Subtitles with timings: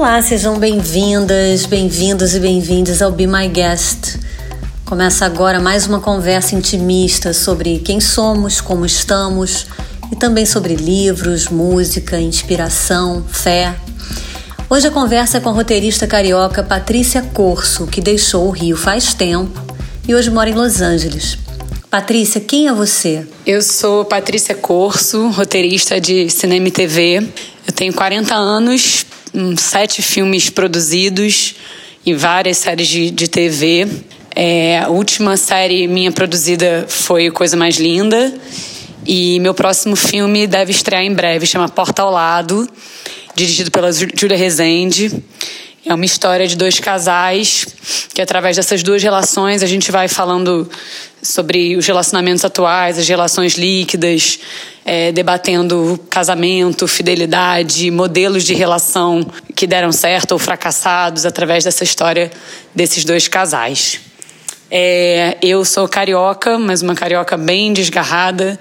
[0.00, 4.16] Olá, sejam bem-vindas, bem-vindos e bem-vindas ao Be My Guest.
[4.86, 9.66] Começa agora mais uma conversa intimista sobre quem somos, como estamos
[10.10, 13.76] e também sobre livros, música, inspiração, fé.
[14.70, 19.12] Hoje a conversa é com a roteirista carioca Patrícia Corso, que deixou o Rio faz
[19.12, 19.60] tempo
[20.08, 21.36] e hoje mora em Los Angeles.
[21.90, 23.26] Patrícia, quem é você?
[23.44, 27.18] Eu sou Patrícia Corso, roteirista de cinema e TV.
[27.66, 29.04] Eu tenho 40 anos,
[29.56, 31.54] sete filmes produzidos
[32.04, 33.86] e várias séries de, de TV.
[34.34, 38.32] É, a última série minha produzida foi Coisa Mais Linda.
[39.06, 42.68] E meu próximo filme deve estrear em breve, chama Porta ao Lado,
[43.34, 45.22] dirigido pela Júlia Rezende.
[45.84, 47.66] É uma história de dois casais
[48.12, 50.70] que, através dessas duas relações, a gente vai falando
[51.22, 54.38] sobre os relacionamentos atuais, as relações líquidas,
[54.84, 62.30] é, debatendo casamento, fidelidade, modelos de relação que deram certo ou fracassados através dessa história
[62.74, 64.00] desses dois casais.
[64.70, 68.58] É, eu sou carioca, mas uma carioca bem desgarrada.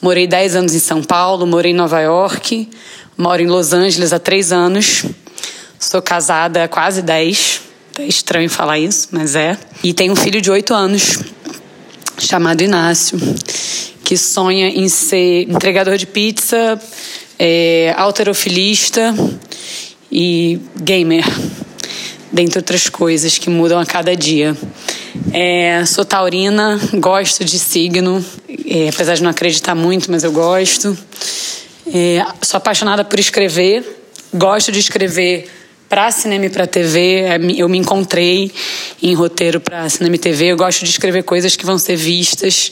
[0.00, 2.68] Morei 10 anos em São Paulo, morei em Nova York,
[3.16, 5.04] moro em Los Angeles há três anos.
[5.78, 7.60] Sou casada há quase 10.
[7.98, 9.58] É estranho falar isso, mas é.
[9.84, 11.18] E tenho um filho de 8 anos,
[12.26, 13.18] chamado Inácio,
[14.04, 16.80] que sonha em ser entregador de pizza,
[17.38, 19.14] é, alterofilista
[20.10, 21.24] e gamer,
[22.32, 24.56] dentre outras coisas que mudam a cada dia.
[25.32, 28.24] É, sou taurina, gosto de signo,
[28.66, 30.96] é, apesar de não acreditar muito, mas eu gosto.
[31.92, 33.84] É, sou apaixonada por escrever,
[34.32, 35.48] gosto de escrever
[35.90, 37.22] para cinema e para TV.
[37.22, 38.52] É, eu me encontrei
[39.02, 40.46] em roteiro para cinema e TV.
[40.46, 42.70] Eu gosto de escrever coisas que vão ser vistas.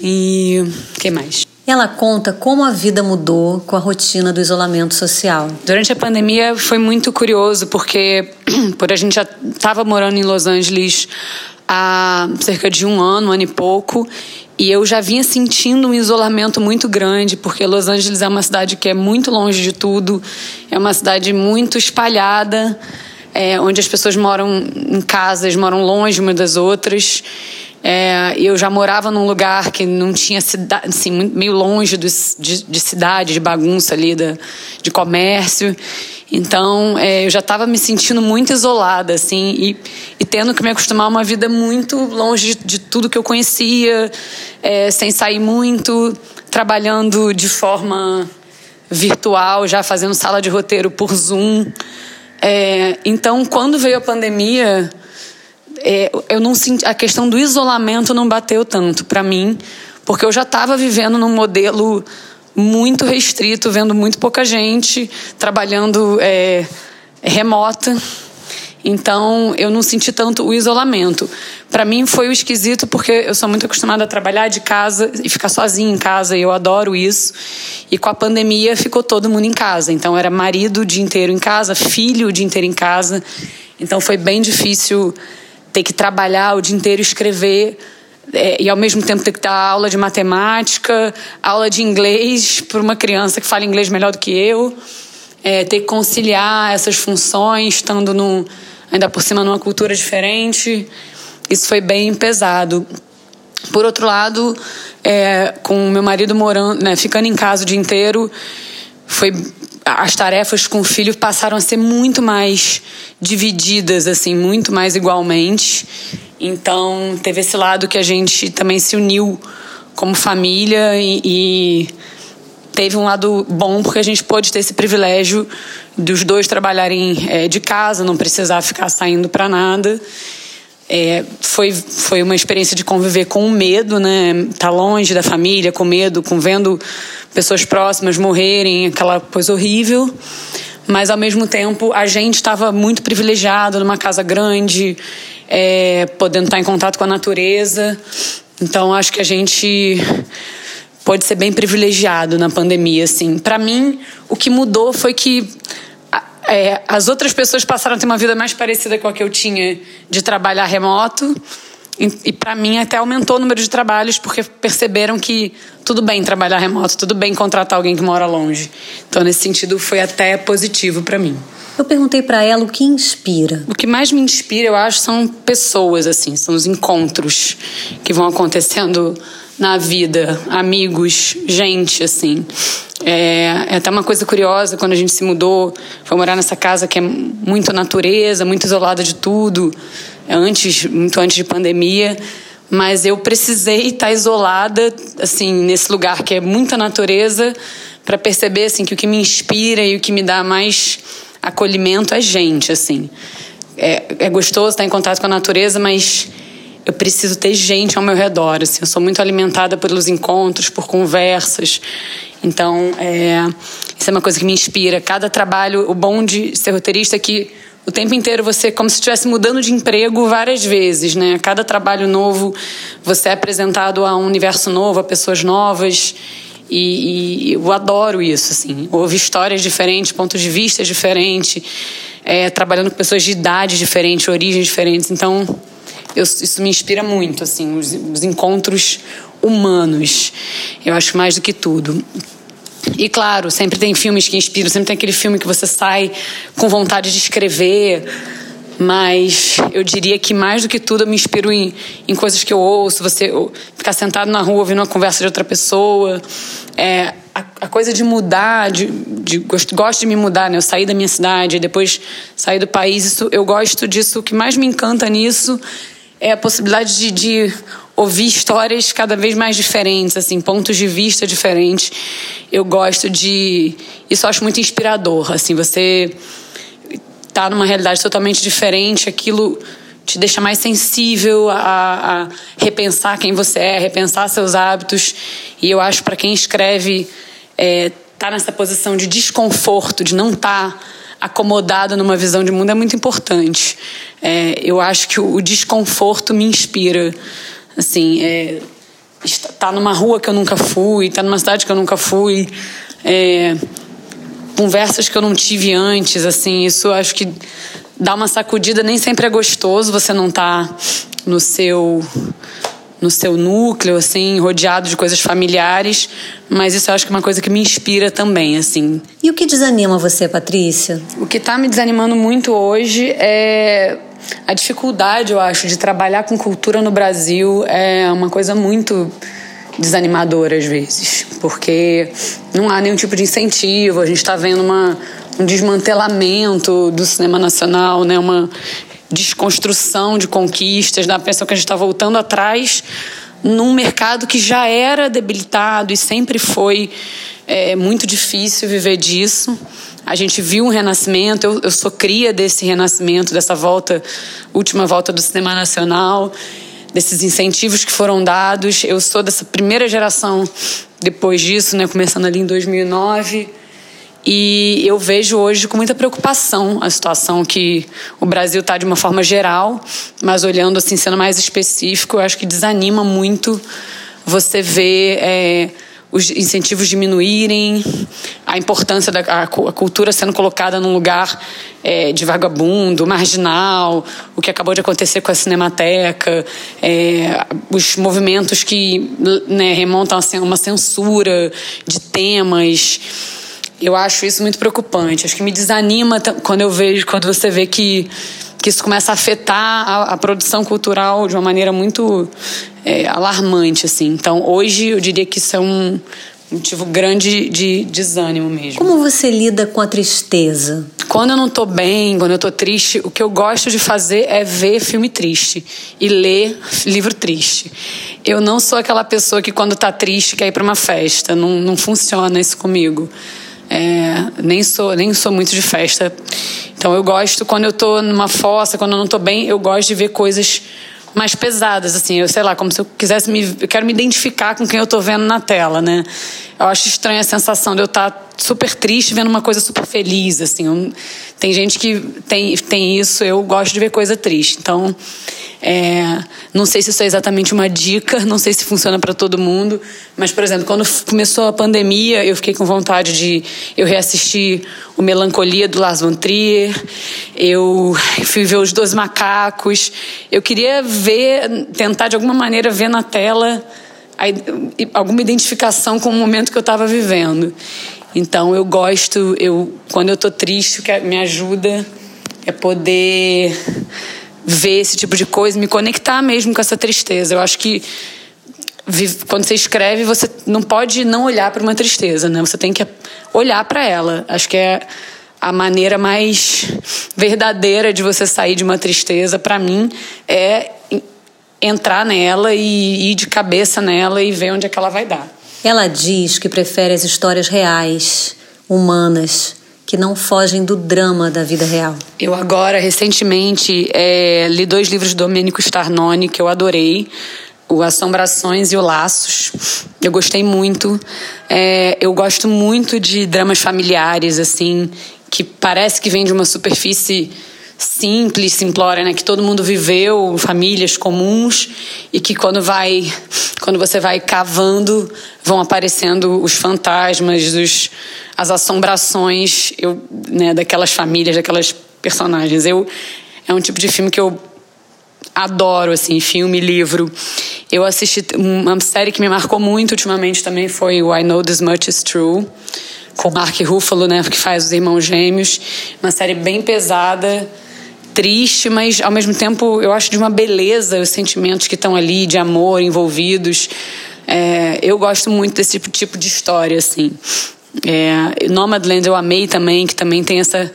[0.00, 0.64] E
[0.96, 1.46] o que mais?
[1.66, 5.48] Ela conta como a vida mudou com a rotina do isolamento social.
[5.64, 8.30] Durante a pandemia foi muito curioso, porque
[8.78, 11.06] por a gente já estava morando em Los Angeles
[11.68, 14.08] há cerca de um ano, um ano e pouco,
[14.58, 18.76] e eu já vinha sentindo um isolamento muito grande, porque Los Angeles é uma cidade
[18.76, 20.22] que é muito longe de tudo,
[20.70, 22.78] é uma cidade muito espalhada,
[23.34, 27.22] é, onde as pessoas moram em casas, moram longe umas das outras.
[27.84, 32.06] É, eu já morava num lugar que não tinha cidade, assim, meio longe do,
[32.38, 34.36] de, de, cidade, de bagunça ali, da,
[34.80, 35.74] de comércio.
[36.30, 39.76] Então, é, eu já estava me sentindo muito isolada, assim, e,
[40.18, 43.22] e, tendo que me acostumar a uma vida muito longe de, de tudo que eu
[43.22, 44.10] conhecia,
[44.62, 46.16] é, sem sair muito,
[46.50, 48.30] trabalhando de forma
[48.88, 51.66] virtual, já fazendo sala de roteiro por Zoom.
[52.40, 54.90] É, então, quando veio a pandemia,
[55.82, 59.58] é, eu não senti, a questão do isolamento não bateu tanto para mim,
[60.04, 62.04] porque eu já estava vivendo num modelo
[62.54, 66.66] muito restrito, vendo muito pouca gente, trabalhando é,
[67.22, 67.96] remota.
[68.84, 71.30] Então, eu não senti tanto o isolamento.
[71.70, 75.28] Para mim foi o esquisito porque eu sou muito acostumada a trabalhar de casa e
[75.28, 77.32] ficar sozinha em casa, e eu adoro isso.
[77.90, 79.92] E com a pandemia ficou todo mundo em casa.
[79.92, 83.22] Então, era marido o dia inteiro em casa, filho o dia inteiro em casa.
[83.78, 85.14] Então, foi bem difícil
[85.72, 87.78] ter que trabalhar o dia inteiro, escrever
[88.32, 92.80] é, e ao mesmo tempo ter que dar aula de matemática, aula de inglês para
[92.80, 94.76] uma criança que fala inglês melhor do que eu,
[95.42, 98.46] é, ter que conciliar essas funções, estando no,
[98.90, 100.86] ainda por cima numa cultura diferente,
[101.50, 102.86] isso foi bem pesado.
[103.72, 104.56] Por outro lado,
[105.02, 108.30] é, com meu marido morando, né, ficando em casa o dia inteiro,
[109.06, 109.32] foi
[109.84, 112.82] as tarefas com o filho passaram a ser muito mais
[113.20, 115.86] divididas, assim, muito mais igualmente.
[116.40, 119.40] Então, teve esse lado que a gente também se uniu
[119.94, 121.88] como família e, e
[122.72, 125.46] teve um lado bom porque a gente pôde ter esse privilégio
[125.96, 130.00] dos dois trabalharem é, de casa, não precisar ficar saindo para nada.
[130.94, 134.46] É, foi, foi uma experiência de conviver com o medo, né?
[134.58, 136.78] Tá longe da família, com medo, com vendo
[137.32, 140.12] pessoas próximas morrerem, aquela coisa horrível.
[140.86, 144.94] Mas ao mesmo tempo a gente estava muito privilegiado numa casa grande,
[145.48, 147.98] é, podendo estar em contato com a natureza.
[148.60, 149.98] Então acho que a gente
[151.06, 153.38] pode ser bem privilegiado na pandemia, assim.
[153.38, 153.98] Para mim,
[154.28, 155.48] o que mudou foi que
[156.46, 159.30] é, as outras pessoas passaram a ter uma vida mais parecida com a que eu
[159.30, 159.78] tinha
[160.10, 161.34] de trabalhar remoto.
[161.98, 165.52] E, e para mim até aumentou o número de trabalhos porque perceberam que
[165.84, 168.70] tudo bem trabalhar remoto, tudo bem contratar alguém que mora longe.
[169.08, 171.36] Então nesse sentido foi até positivo para mim.
[171.76, 173.64] Eu perguntei para ela o que inspira.
[173.66, 177.56] O que mais me inspira, eu acho, são pessoas assim, são os encontros
[178.04, 179.14] que vão acontecendo
[179.62, 182.44] na vida, amigos, gente, assim.
[183.04, 185.72] É, é até uma coisa curiosa, quando a gente se mudou,
[186.02, 189.72] foi morar nessa casa que é muito natureza, muito isolada de tudo,
[190.26, 192.16] é antes, muito antes de pandemia,
[192.68, 197.54] mas eu precisei estar isolada, assim, nesse lugar que é muita natureza,
[198.04, 200.98] para perceber, assim, que o que me inspira e o que me dá mais
[201.40, 203.08] acolhimento é gente, assim.
[203.78, 206.26] É, é gostoso estar em contato com a natureza, mas
[206.84, 208.62] eu preciso ter gente ao meu redor.
[208.62, 211.80] Assim, eu sou muito alimentada pelos encontros, por conversas.
[212.42, 213.46] Então, é,
[213.98, 215.00] isso é uma coisa que me inspira.
[215.00, 217.50] Cada trabalho, o bom de ser roteirista é que
[217.84, 221.38] o tempo inteiro você como se estivesse mudando de emprego várias vezes, né?
[221.40, 222.54] Cada trabalho novo
[223.02, 226.14] você é apresentado a um universo novo, a pessoas novas.
[226.70, 228.88] E, e eu adoro isso, assim.
[228.90, 231.62] Houve histórias diferentes, pontos de vista diferentes,
[232.24, 235.10] é, trabalhando com pessoas de idade diferentes, origens diferentes.
[235.10, 235.46] Então,
[236.14, 239.00] eu, isso me inspira muito, assim, os, os encontros
[239.42, 240.32] humanos.
[240.84, 242.04] Eu acho mais do que tudo.
[242.96, 246.10] E claro, sempre tem filmes que inspiram, sempre tem aquele filme que você sai
[246.56, 248.04] com vontade de escrever.
[248.78, 251.74] Mas eu diria que mais do que tudo eu me inspiro em,
[252.08, 253.30] em coisas que eu ouço, você
[253.76, 256.20] ficar sentado na rua ouvindo uma conversa de outra pessoa.
[256.76, 260.56] É, a, a, coisa de mudar, de, de, gosto, gosto de me mudar, né?
[260.56, 262.00] Eu saí da minha cidade, depois
[262.34, 263.04] saí do país.
[263.04, 264.20] Isso, eu gosto disso.
[264.20, 265.60] O que mais me encanta nisso
[266.22, 267.54] é a possibilidade de, de
[267.96, 271.90] ouvir histórias cada vez mais diferentes, assim, pontos de vista diferentes.
[272.50, 273.74] Eu gosto de.
[274.08, 275.32] Isso acho muito inspirador.
[275.32, 276.14] Assim, você
[277.34, 279.58] tá numa realidade totalmente diferente, aquilo
[280.06, 285.16] te deixa mais sensível a, a repensar quem você é, repensar seus hábitos.
[285.60, 287.08] E eu acho para quem escreve
[287.58, 290.80] é, tá nessa posição de desconforto, de não estar tá
[291.22, 293.78] acomodado numa visão de mundo é muito importante.
[294.20, 297.14] É, eu acho que o, desconforto me inspira.
[297.76, 298.60] Assim, é,
[299.58, 302.48] tá numa rua que eu nunca fui, tá numa cidade que eu nunca fui,
[303.04, 303.56] é,
[304.56, 307.32] conversas que eu não tive antes, assim, isso acho que
[307.98, 310.68] dá uma sacudida, nem sempre é gostoso você não tá
[311.24, 312.04] no seu
[313.02, 316.08] no seu núcleo, assim, rodeado de coisas familiares,
[316.48, 319.02] mas isso eu acho que é uma coisa que me inspira também, assim.
[319.20, 321.02] E o que desanima você, Patrícia?
[321.18, 323.98] O que está me desanimando muito hoje é
[324.46, 329.10] a dificuldade, eu acho, de trabalhar com cultura no Brasil é uma coisa muito
[329.78, 332.12] desanimadora às vezes, porque
[332.54, 334.96] não há nenhum tipo de incentivo, a gente está vendo uma,
[335.40, 338.18] um desmantelamento do cinema nacional, né?
[338.18, 338.48] uma
[339.12, 342.82] desconstrução de conquistas, da pessoa que a gente está voltando atrás
[343.42, 346.90] num mercado que já era debilitado e sempre foi
[347.46, 349.58] é, muito difícil viver disso.
[350.06, 354.02] A gente viu um renascimento, eu, eu sou cria desse renascimento, dessa volta,
[354.54, 356.32] última volta do cinema nacional,
[356.94, 358.84] desses incentivos que foram dados.
[358.84, 360.48] Eu sou dessa primeira geração
[361.00, 363.61] depois disso, né, começando ali em 2009
[364.24, 367.86] e eu vejo hoje com muita preocupação a situação que
[368.20, 369.80] o Brasil está de uma forma geral,
[370.22, 373.60] mas olhando assim, sendo mais específico, eu acho que desanima muito
[374.24, 375.70] você ver é,
[376.12, 377.82] os incentivos diminuírem,
[378.46, 381.40] a importância da a, a cultura sendo colocada num lugar
[381.82, 384.04] é, de vagabundo, marginal,
[384.36, 386.44] o que acabou de acontecer com a Cinemateca,
[386.82, 389.10] é, os movimentos que
[389.48, 391.50] né, remontam a uma censura
[391.86, 393.00] de temas.
[393.82, 395.26] Eu acho isso muito preocupante.
[395.26, 398.08] Acho que me desanima quando eu vejo, quando você vê que,
[398.62, 402.28] que isso começa a afetar a, a produção cultural de uma maneira muito
[402.84, 404.06] é, alarmante, assim.
[404.06, 405.98] Então, hoje eu diria que isso é um
[406.48, 408.78] motivo grande de desânimo mesmo.
[408.78, 410.86] Como você lida com a tristeza?
[411.08, 414.26] Quando eu não tô bem, quando eu tô triste, o que eu gosto de fazer
[414.28, 415.64] é ver filme triste
[416.00, 417.72] e ler livro triste.
[418.24, 421.34] Eu não sou aquela pessoa que quando tá triste quer ir para uma festa.
[421.34, 423.10] Não, não funciona isso comigo.
[423.74, 426.12] É, nem sou nem sou muito de festa.
[426.76, 429.88] Então eu gosto quando eu tô numa fossa, quando eu não tô bem, eu gosto
[429.88, 430.60] de ver coisas
[431.14, 433.56] mais pesadas, assim, eu sei lá, como se eu quisesse me.
[433.60, 436.04] Eu quero me identificar com quem eu tô vendo na tela, né?
[436.60, 439.86] Eu acho estranha a sensação de eu estar tá super triste vendo uma coisa super
[439.86, 440.66] feliz, assim.
[440.66, 440.92] Eu,
[441.40, 441.98] tem gente que
[442.28, 444.58] tem, tem isso, eu gosto de ver coisa triste.
[444.60, 444.94] Então,
[445.64, 446.18] é,
[446.52, 449.80] não sei se isso é exatamente uma dica, não sei se funciona para todo mundo,
[450.16, 453.44] mas, por exemplo, quando começou a pandemia, eu fiquei com vontade de.
[453.76, 454.62] Eu reassistir
[454.96, 456.74] o Melancolia do Lars von Trier,
[457.36, 459.92] eu fui ver Os Dois Macacos,
[460.32, 463.64] eu queria ver, tentar de alguma maneira ver na tela
[464.94, 467.52] alguma identificação com o momento que eu estava vivendo.
[468.14, 471.84] Então eu gosto, eu quando eu estou triste, o que me ajuda
[472.46, 473.56] é poder
[474.44, 477.34] ver esse tipo de coisa, me conectar mesmo com essa tristeza.
[477.34, 477.82] Eu acho que
[479.28, 482.40] quando você escreve, você não pode não olhar para uma tristeza, né?
[482.40, 482.86] Você tem que
[483.32, 484.24] olhar para ela.
[484.28, 484.80] Acho que é
[485.40, 486.72] a maneira mais
[487.16, 489.90] verdadeira de você sair de uma tristeza, para mim,
[490.28, 490.70] é
[491.60, 495.28] entrar nela e ir de cabeça nela e ver onde é que ela vai dar.
[495.62, 498.36] Ela diz que prefere as histórias reais,
[498.68, 499.56] humanas,
[499.92, 501.94] que não fogem do drama da vida real.
[502.18, 507.08] Eu agora, recentemente, é, li dois livros do Domênico Starnoni que eu adorei
[507.68, 509.52] o Assombrações e o Laços.
[510.00, 510.98] Eu gostei muito.
[511.46, 514.90] É, eu gosto muito de dramas familiares, assim,
[515.30, 517.30] que parece que vem de uma superfície
[517.82, 519.14] simples, simplória, né?
[519.14, 521.68] Que todo mundo viveu, famílias comuns,
[522.12, 523.12] e que quando vai,
[523.60, 525.12] quando você vai cavando,
[525.44, 527.90] vão aparecendo os fantasmas, os,
[528.36, 530.54] as assombrações, eu, né?
[530.54, 532.66] Daquelas famílias, daquelas personagens.
[532.66, 532.86] Eu
[533.46, 534.38] é um tipo de filme que eu
[535.34, 537.10] adoro, assim, filme, livro.
[537.70, 541.60] Eu assisti uma série que me marcou muito ultimamente também foi o I Know This
[541.60, 542.46] Much Is True,
[543.16, 545.60] com Mark Ruffalo, né, que faz os Irmãos Gêmeos.
[546.02, 547.48] Uma série bem pesada,
[548.14, 552.26] triste, mas ao mesmo tempo eu acho de uma beleza os sentimentos que estão ali,
[552.26, 553.68] de amor envolvidos.
[554.26, 557.12] É, eu gosto muito desse tipo, de história, assim.
[557.84, 560.70] É, Nomadland eu amei também, que também tem essa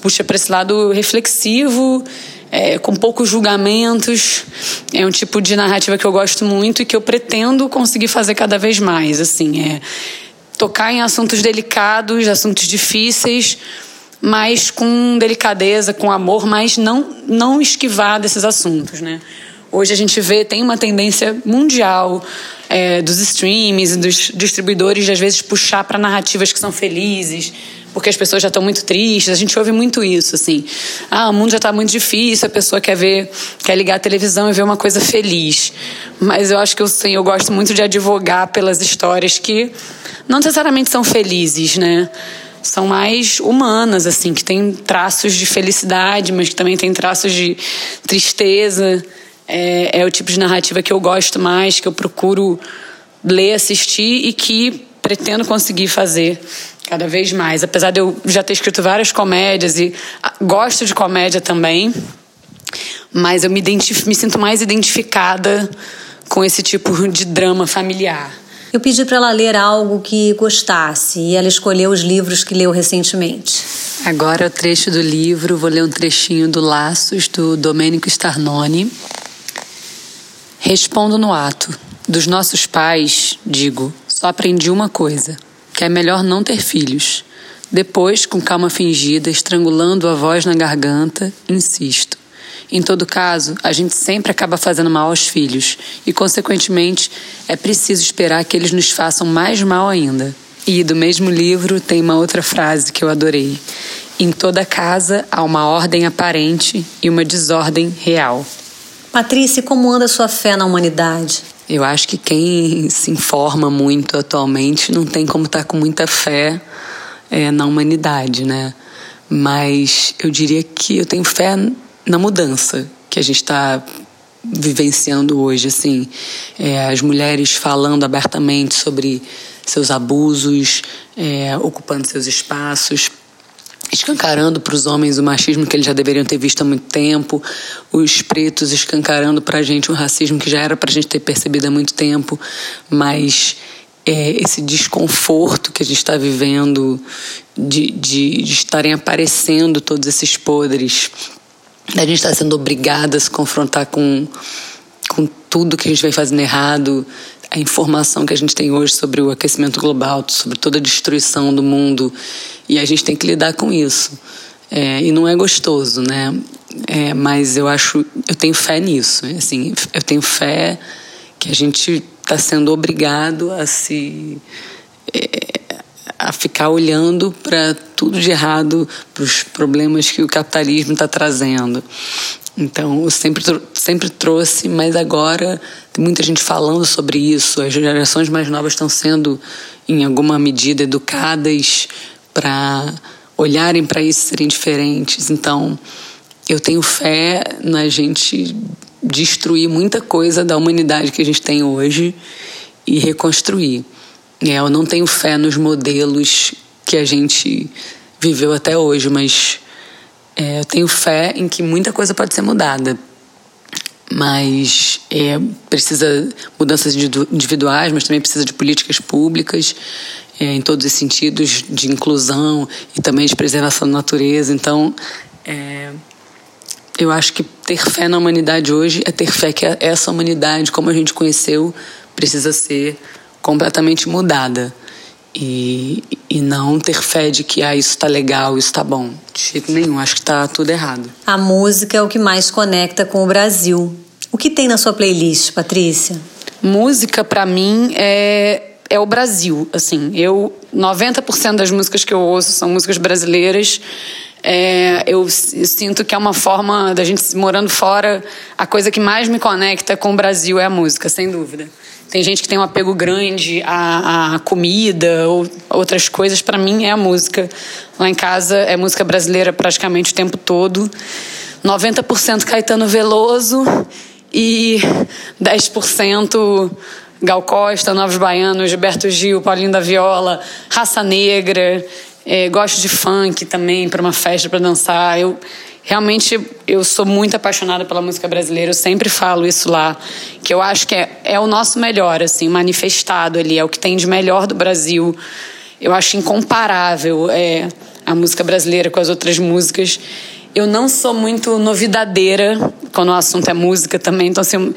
[0.00, 2.04] puxa para esse lado reflexivo
[2.52, 4.44] é, com poucos julgamentos.
[4.92, 8.34] É um tipo de narrativa que eu gosto muito e que eu pretendo conseguir fazer
[8.34, 9.20] cada vez mais.
[9.20, 9.80] Assim, é
[10.58, 13.56] tocar em assuntos delicados, assuntos difíceis,
[14.24, 19.20] mas com delicadeza, com amor, mas não não esquivar desses assuntos, né?
[19.70, 22.24] Hoje a gente vê tem uma tendência mundial
[22.68, 27.52] é, dos streams, dos distribuidores de às vezes puxar para narrativas que são felizes,
[27.92, 29.32] porque as pessoas já estão muito tristes.
[29.32, 30.64] A gente ouve muito isso, assim.
[31.10, 33.30] Ah, o mundo já está muito difícil, a pessoa quer ver,
[33.64, 35.72] quer ligar a televisão e ver uma coisa feliz.
[36.20, 39.72] Mas eu acho que eu, sim, eu gosto muito de advogar pelas histórias que
[40.28, 42.08] não necessariamente são felizes, né?
[42.62, 47.56] São mais humanas, assim, que têm traços de felicidade, mas que também têm traços de
[48.06, 49.04] tristeza.
[49.48, 52.58] É, é o tipo de narrativa que eu gosto mais, que eu procuro
[53.24, 56.40] ler, assistir e que pretendo conseguir fazer
[56.86, 57.64] cada vez mais.
[57.64, 59.92] Apesar de eu já ter escrito várias comédias e
[60.22, 61.92] ah, gosto de comédia também,
[63.12, 65.68] mas eu me, me sinto mais identificada
[66.28, 68.41] com esse tipo de drama familiar.
[68.72, 72.70] Eu pedi para ela ler algo que gostasse e ela escolheu os livros que leu
[72.70, 73.62] recentemente.
[74.06, 78.90] Agora o trecho do livro, vou ler um trechinho do Laços do Domênico Starnoni.
[80.58, 81.78] Respondo no ato.
[82.08, 85.36] Dos nossos pais, digo, só aprendi uma coisa
[85.74, 87.24] que é melhor não ter filhos.
[87.70, 92.21] Depois, com calma fingida, estrangulando a voz na garganta, insisto.
[92.72, 95.76] Em todo caso, a gente sempre acaba fazendo mal aos filhos
[96.06, 97.10] e, consequentemente,
[97.46, 100.34] é preciso esperar que eles nos façam mais mal ainda.
[100.66, 103.58] E do mesmo livro tem uma outra frase que eu adorei.
[104.18, 108.46] Em toda casa há uma ordem aparente e uma desordem real.
[109.12, 111.42] Patrícia, como anda a sua fé na humanidade?
[111.68, 116.06] Eu acho que quem se informa muito atualmente não tem como estar tá com muita
[116.06, 116.58] fé
[117.30, 118.72] é, na humanidade, né?
[119.28, 121.54] Mas eu diria que eu tenho fé
[122.06, 123.82] na mudança que a gente está
[124.44, 126.08] vivenciando hoje, assim,
[126.58, 129.22] é, as mulheres falando abertamente sobre
[129.64, 130.82] seus abusos,
[131.16, 133.10] é, ocupando seus espaços,
[133.92, 137.42] escancarando para os homens o machismo que eles já deveriam ter visto há muito tempo,
[137.92, 141.20] os pretos escancarando para a gente o racismo que já era para a gente ter
[141.20, 142.40] percebido há muito tempo,
[142.90, 143.56] mas
[144.04, 147.00] é, esse desconforto que a gente está vivendo
[147.56, 151.10] de, de, de estarem aparecendo todos esses podres,
[151.96, 154.26] a gente está sendo obrigada a se confrontar com,
[155.08, 157.06] com tudo que a gente vem fazendo errado,
[157.50, 161.54] a informação que a gente tem hoje sobre o aquecimento global, sobre toda a destruição
[161.54, 162.12] do mundo,
[162.68, 164.18] e a gente tem que lidar com isso.
[164.70, 166.34] É, e não é gostoso, né?
[166.86, 169.26] É, mas eu acho, eu tenho fé nisso.
[169.26, 170.78] Assim, eu tenho fé
[171.38, 174.38] que a gente está sendo obrigado a se
[175.12, 175.51] é,
[176.18, 181.82] a ficar olhando para tudo de errado, para os problemas que o capitalismo está trazendo.
[182.56, 183.42] Então, eu sempre,
[183.72, 185.60] sempre trouxe, mas agora
[185.92, 187.62] tem muita gente falando sobre isso.
[187.62, 189.40] As gerações mais novas estão sendo,
[189.88, 191.88] em alguma medida, educadas
[192.34, 192.92] para
[193.36, 195.30] olharem para isso serem diferentes.
[195.30, 195.78] Então,
[196.48, 198.54] eu tenho fé na gente
[199.02, 202.14] destruir muita coisa da humanidade que a gente tem hoje
[202.86, 203.84] e reconstruir.
[204.44, 206.52] É, eu não tenho fé nos modelos
[206.84, 207.70] que a gente
[208.20, 209.60] viveu até hoje, mas
[210.36, 212.98] é, eu tenho fé em que muita coisa pode ser mudada.
[214.14, 215.38] mas é,
[215.70, 219.74] precisa mudanças individuais, mas também precisa de políticas públicas
[220.38, 224.52] é, em todos os sentidos de inclusão e também de preservação da natureza.
[224.52, 224.94] Então,
[225.44, 225.92] é,
[226.98, 230.90] eu acho que ter fé na humanidade hoje é ter fé que essa humanidade, como
[230.90, 231.74] a gente conheceu,
[232.14, 232.98] precisa ser
[233.42, 234.74] completamente mudada.
[235.34, 239.10] E, e não ter fé de que ah, isso está legal, isso está bom.
[239.32, 241.10] De jeito nenhum, acho que está tudo errado.
[241.26, 243.96] A música é o que mais conecta com o Brasil.
[244.30, 246.20] O que tem na sua playlist, Patrícia?
[246.62, 250.10] Música, para mim, é é o Brasil, assim.
[250.14, 253.80] Eu 90% das músicas que eu ouço são músicas brasileiras.
[254.42, 258.24] É, eu, sinto que é uma forma da gente morando fora.
[258.58, 261.68] A coisa que mais me conecta com o Brasil é a música, sem dúvida.
[262.10, 266.42] Tem gente que tem um apego grande à, à comida ou outras coisas.
[266.42, 267.48] Para mim é a música.
[267.98, 270.90] Lá em casa é música brasileira praticamente o tempo todo.
[271.64, 273.64] 90% Caetano Veloso
[274.32, 274.80] e
[275.40, 276.70] 10%
[277.22, 281.84] Gal Costa, Novos Baianos, Gilberto Gil, Paulinho da Viola, Raça Negra.
[282.24, 285.18] É, gosto de funk também para uma festa para dançar.
[285.18, 285.38] Eu
[285.82, 288.70] realmente eu sou muito apaixonada pela música brasileira.
[288.70, 289.96] Eu sempre falo isso lá,
[290.42, 293.78] que eu acho que é, é o nosso melhor, assim, manifestado ali, é o que
[293.78, 295.16] tem de melhor do Brasil.
[295.80, 297.68] Eu acho incomparável é,
[298.06, 299.98] a música brasileira com as outras músicas.
[300.54, 304.74] Eu não sou muito novidadeira quando o assunto é música também, então assim,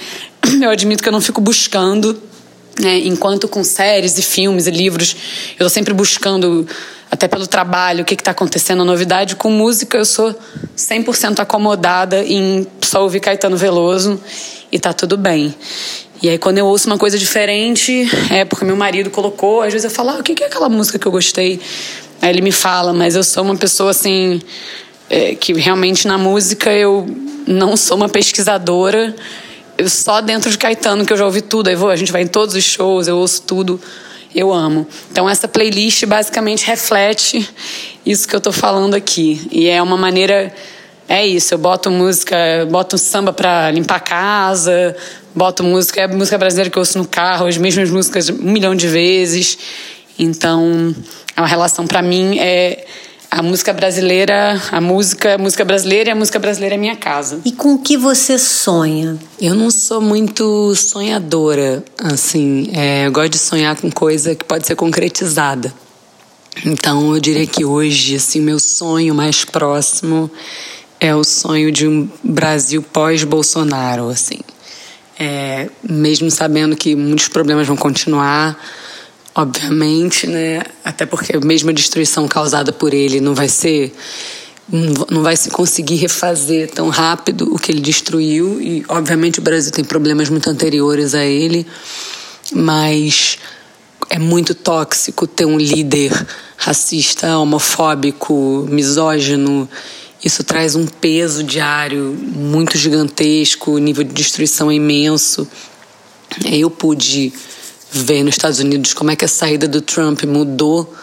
[0.62, 2.20] eu admito que eu não fico buscando
[2.80, 3.00] né?
[3.00, 5.16] Enquanto com séries e filmes e livros,
[5.52, 6.68] eu estou sempre buscando,
[7.10, 9.36] até pelo trabalho, o que está acontecendo, a novidade.
[9.36, 10.36] Com música, eu sou
[10.78, 14.20] 100% acomodada em só ouvir Caetano Veloso
[14.72, 15.56] e tá tudo bem.
[16.22, 19.86] E aí, quando eu ouço uma coisa diferente, é porque meu marido colocou, às vezes
[19.86, 21.60] eu falo, ah, o que é aquela música que eu gostei?
[22.22, 24.42] Aí ele me fala, mas eu sou uma pessoa assim.
[25.08, 27.06] É, que realmente na música eu
[27.46, 29.16] não sou uma pesquisadora
[29.88, 31.70] só dentro de Caetano que eu já ouvi tudo.
[31.70, 33.80] Aí vou, a gente vai em todos os shows, eu ouço tudo.
[34.34, 34.86] Eu amo.
[35.12, 37.48] Então essa playlist basicamente reflete
[38.06, 39.48] isso que eu tô falando aqui.
[39.52, 40.54] E é uma maneira
[41.08, 42.36] é isso, eu boto música,
[42.70, 44.96] boto samba para limpar a casa,
[45.36, 48.74] boto música, é música brasileira que eu ouço no carro, as mesmas músicas um milhão
[48.74, 49.58] de vezes.
[50.18, 50.96] Então,
[51.36, 52.86] a relação para mim é
[53.30, 57.42] a música brasileira, a música, a música brasileira e a música brasileira é minha casa.
[57.46, 59.18] E com o que você sonha?
[59.40, 64.66] Eu não sou muito sonhadora, assim, é, eu gosto de sonhar com coisa que pode
[64.66, 65.74] ser concretizada.
[66.66, 70.32] Então, eu diria que hoje, assim, meu sonho mais próximo
[71.00, 74.40] é o sonho de um Brasil pós-Bolsonaro, assim.
[75.20, 78.58] É, mesmo sabendo que muitos problemas vão continuar,
[79.36, 80.64] obviamente, né?
[80.84, 83.94] Até porque a destruição causada por ele não vai ser
[85.12, 89.72] não vai se conseguir refazer tão rápido o que ele destruiu e obviamente o Brasil
[89.72, 91.68] tem problemas muito anteriores a ele,
[92.52, 93.38] mas
[94.10, 96.12] é muito tóxico ter um líder
[96.58, 99.70] racista, homofóbico, misógino.
[100.24, 105.48] Isso traz um peso diário muito gigantesco, nível de destruição é imenso.
[106.44, 107.32] Eu pude
[107.96, 110.94] ver nos Estados Unidos como é que a saída do Trump mudou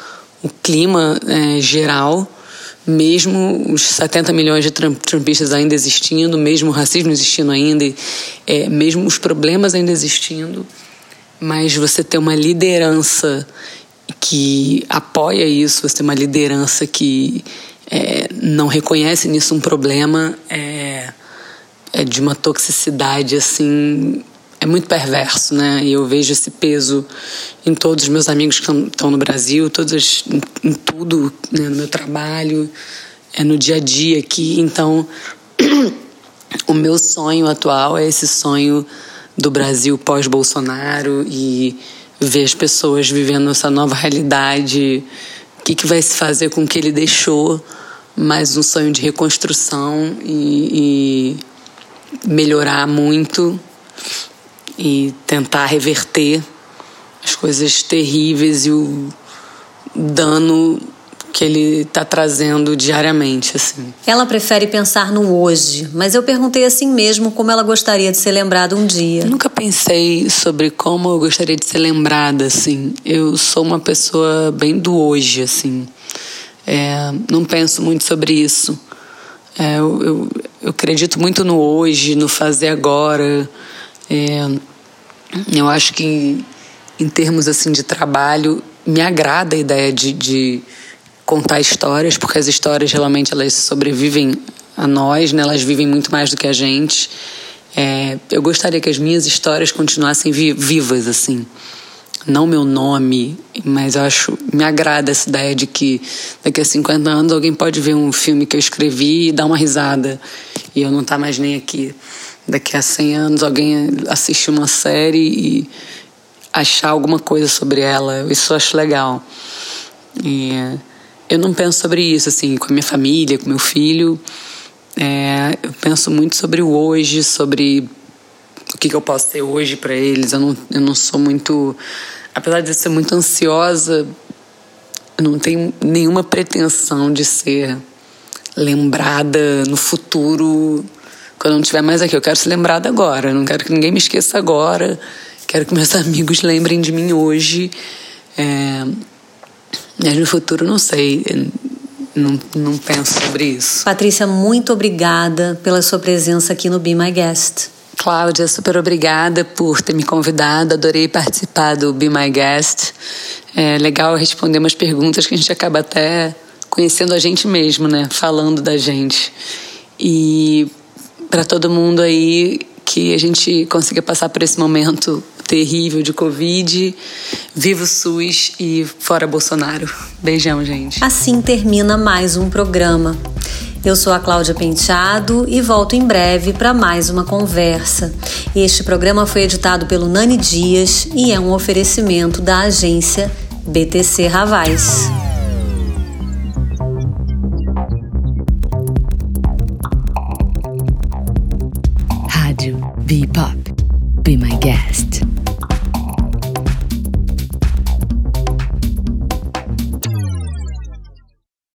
[0.43, 2.31] o clima é, geral,
[2.87, 7.85] mesmo os 70 milhões de trumpistas ainda existindo, mesmo o racismo existindo ainda,
[8.47, 10.67] é, mesmo os problemas ainda existindo,
[11.41, 13.47] mas você ter uma liderança
[14.21, 17.45] que apoia isso, você ter uma liderança que
[17.91, 21.13] é, não reconhece nisso um problema, é,
[21.93, 24.25] é de uma toxicidade assim
[24.63, 25.83] é muito perverso, né?
[25.83, 27.05] E eu vejo esse peso
[27.67, 30.25] em todos os meus amigos que estão no Brasil, todos
[30.63, 31.69] em tudo, né?
[31.69, 32.71] no meu trabalho,
[33.35, 34.61] é no dia a dia aqui.
[34.61, 35.05] Então,
[36.69, 38.87] o meu sonho atual é esse sonho
[39.37, 41.77] do Brasil pós-Bolsonaro e
[42.21, 45.03] ver as pessoas vivendo essa nova realidade.
[45.59, 47.61] O que, que vai se fazer com o que ele deixou?
[48.17, 51.35] Mais um sonho de reconstrução e,
[52.25, 53.59] e melhorar muito
[54.83, 56.43] e tentar reverter
[57.25, 59.09] as coisas terríveis e o
[59.95, 60.81] dano
[61.33, 63.95] que ele está trazendo diariamente, assim.
[64.05, 68.33] Ela prefere pensar no hoje, mas eu perguntei assim mesmo como ela gostaria de ser
[68.33, 69.25] lembrada um dia.
[69.25, 72.93] nunca pensei sobre como eu gostaria de ser lembrada, assim.
[73.05, 75.87] Eu sou uma pessoa bem do hoje, assim.
[76.67, 78.77] É, não penso muito sobre isso.
[79.57, 80.29] É, eu, eu,
[80.61, 83.49] eu acredito muito no hoje, no fazer agora.
[84.11, 84.49] É,
[85.53, 86.45] eu acho que
[86.99, 90.61] em termos assim de trabalho me agrada a ideia de, de
[91.25, 94.35] contar histórias porque as histórias realmente elas sobrevivem
[94.77, 95.43] a nós, né?
[95.43, 97.11] Elas vivem muito mais do que a gente.
[97.75, 101.47] É, eu gostaria que as minhas histórias continuassem vi vivas, assim.
[102.27, 104.39] Não meu nome, mas eu acho.
[104.53, 106.01] Me agrada essa ideia de que
[106.43, 109.57] daqui a 50 anos alguém pode ver um filme que eu escrevi e dar uma
[109.57, 110.21] risada.
[110.75, 111.95] E eu não estar tá mais nem aqui.
[112.53, 115.71] Daqui a 100 anos alguém assistir uma série e
[116.53, 118.31] achar alguma coisa sobre ela.
[118.31, 119.25] Isso eu acho legal.
[120.23, 120.53] E
[121.31, 124.21] eu não penso sobre isso, assim, com a minha família, com meu filho.
[124.95, 127.89] É, eu penso muito sobre o hoje, sobre
[128.75, 130.35] o que, que eu posso ter hoje para eles.
[130.35, 131.75] Eu não, eu não sou muito.
[132.35, 134.07] Apesar de ser muito ansiosa,
[135.17, 137.79] eu não tenho nenhuma pretensão de ser
[138.55, 140.85] lembrada no futuro,
[141.43, 142.15] quando eu não estiver mais aqui.
[142.15, 143.31] Eu quero ser lembrada agora.
[143.31, 144.99] Eu não quero que ninguém me esqueça agora.
[145.49, 147.69] Quero que meus amigos lembrem de mim hoje.
[148.39, 148.87] É,
[149.99, 151.51] mas no futuro, não sei.
[152.15, 153.85] Não, não penso sobre isso.
[153.85, 157.71] Patrícia, muito obrigada pela sua presença aqui no Be My Guest.
[157.97, 160.75] Cláudia, super obrigada por ter me convidado.
[160.75, 162.93] Adorei participar do Be My Guest.
[163.57, 166.37] É legal responder umas perguntas que a gente acaba até
[166.71, 168.07] conhecendo a gente mesmo, né?
[168.13, 169.33] Falando da gente.
[169.99, 170.71] E
[171.33, 176.95] para todo mundo aí que a gente consiga passar por esse momento terrível de Covid.
[177.55, 179.91] Viva o SUS e fora Bolsonaro.
[180.23, 181.03] Beijão, gente.
[181.03, 183.17] Assim termina mais um programa.
[183.83, 188.13] Eu sou a Cláudia Penteado e volto em breve para mais uma conversa.
[188.55, 193.33] Este programa foi editado pelo Nani Dias e é um oferecimento da agência
[193.67, 195.11] BTC Ravais.
[203.13, 204.23] Rádio Be Pop.
[204.23, 205.32] Be My Guest.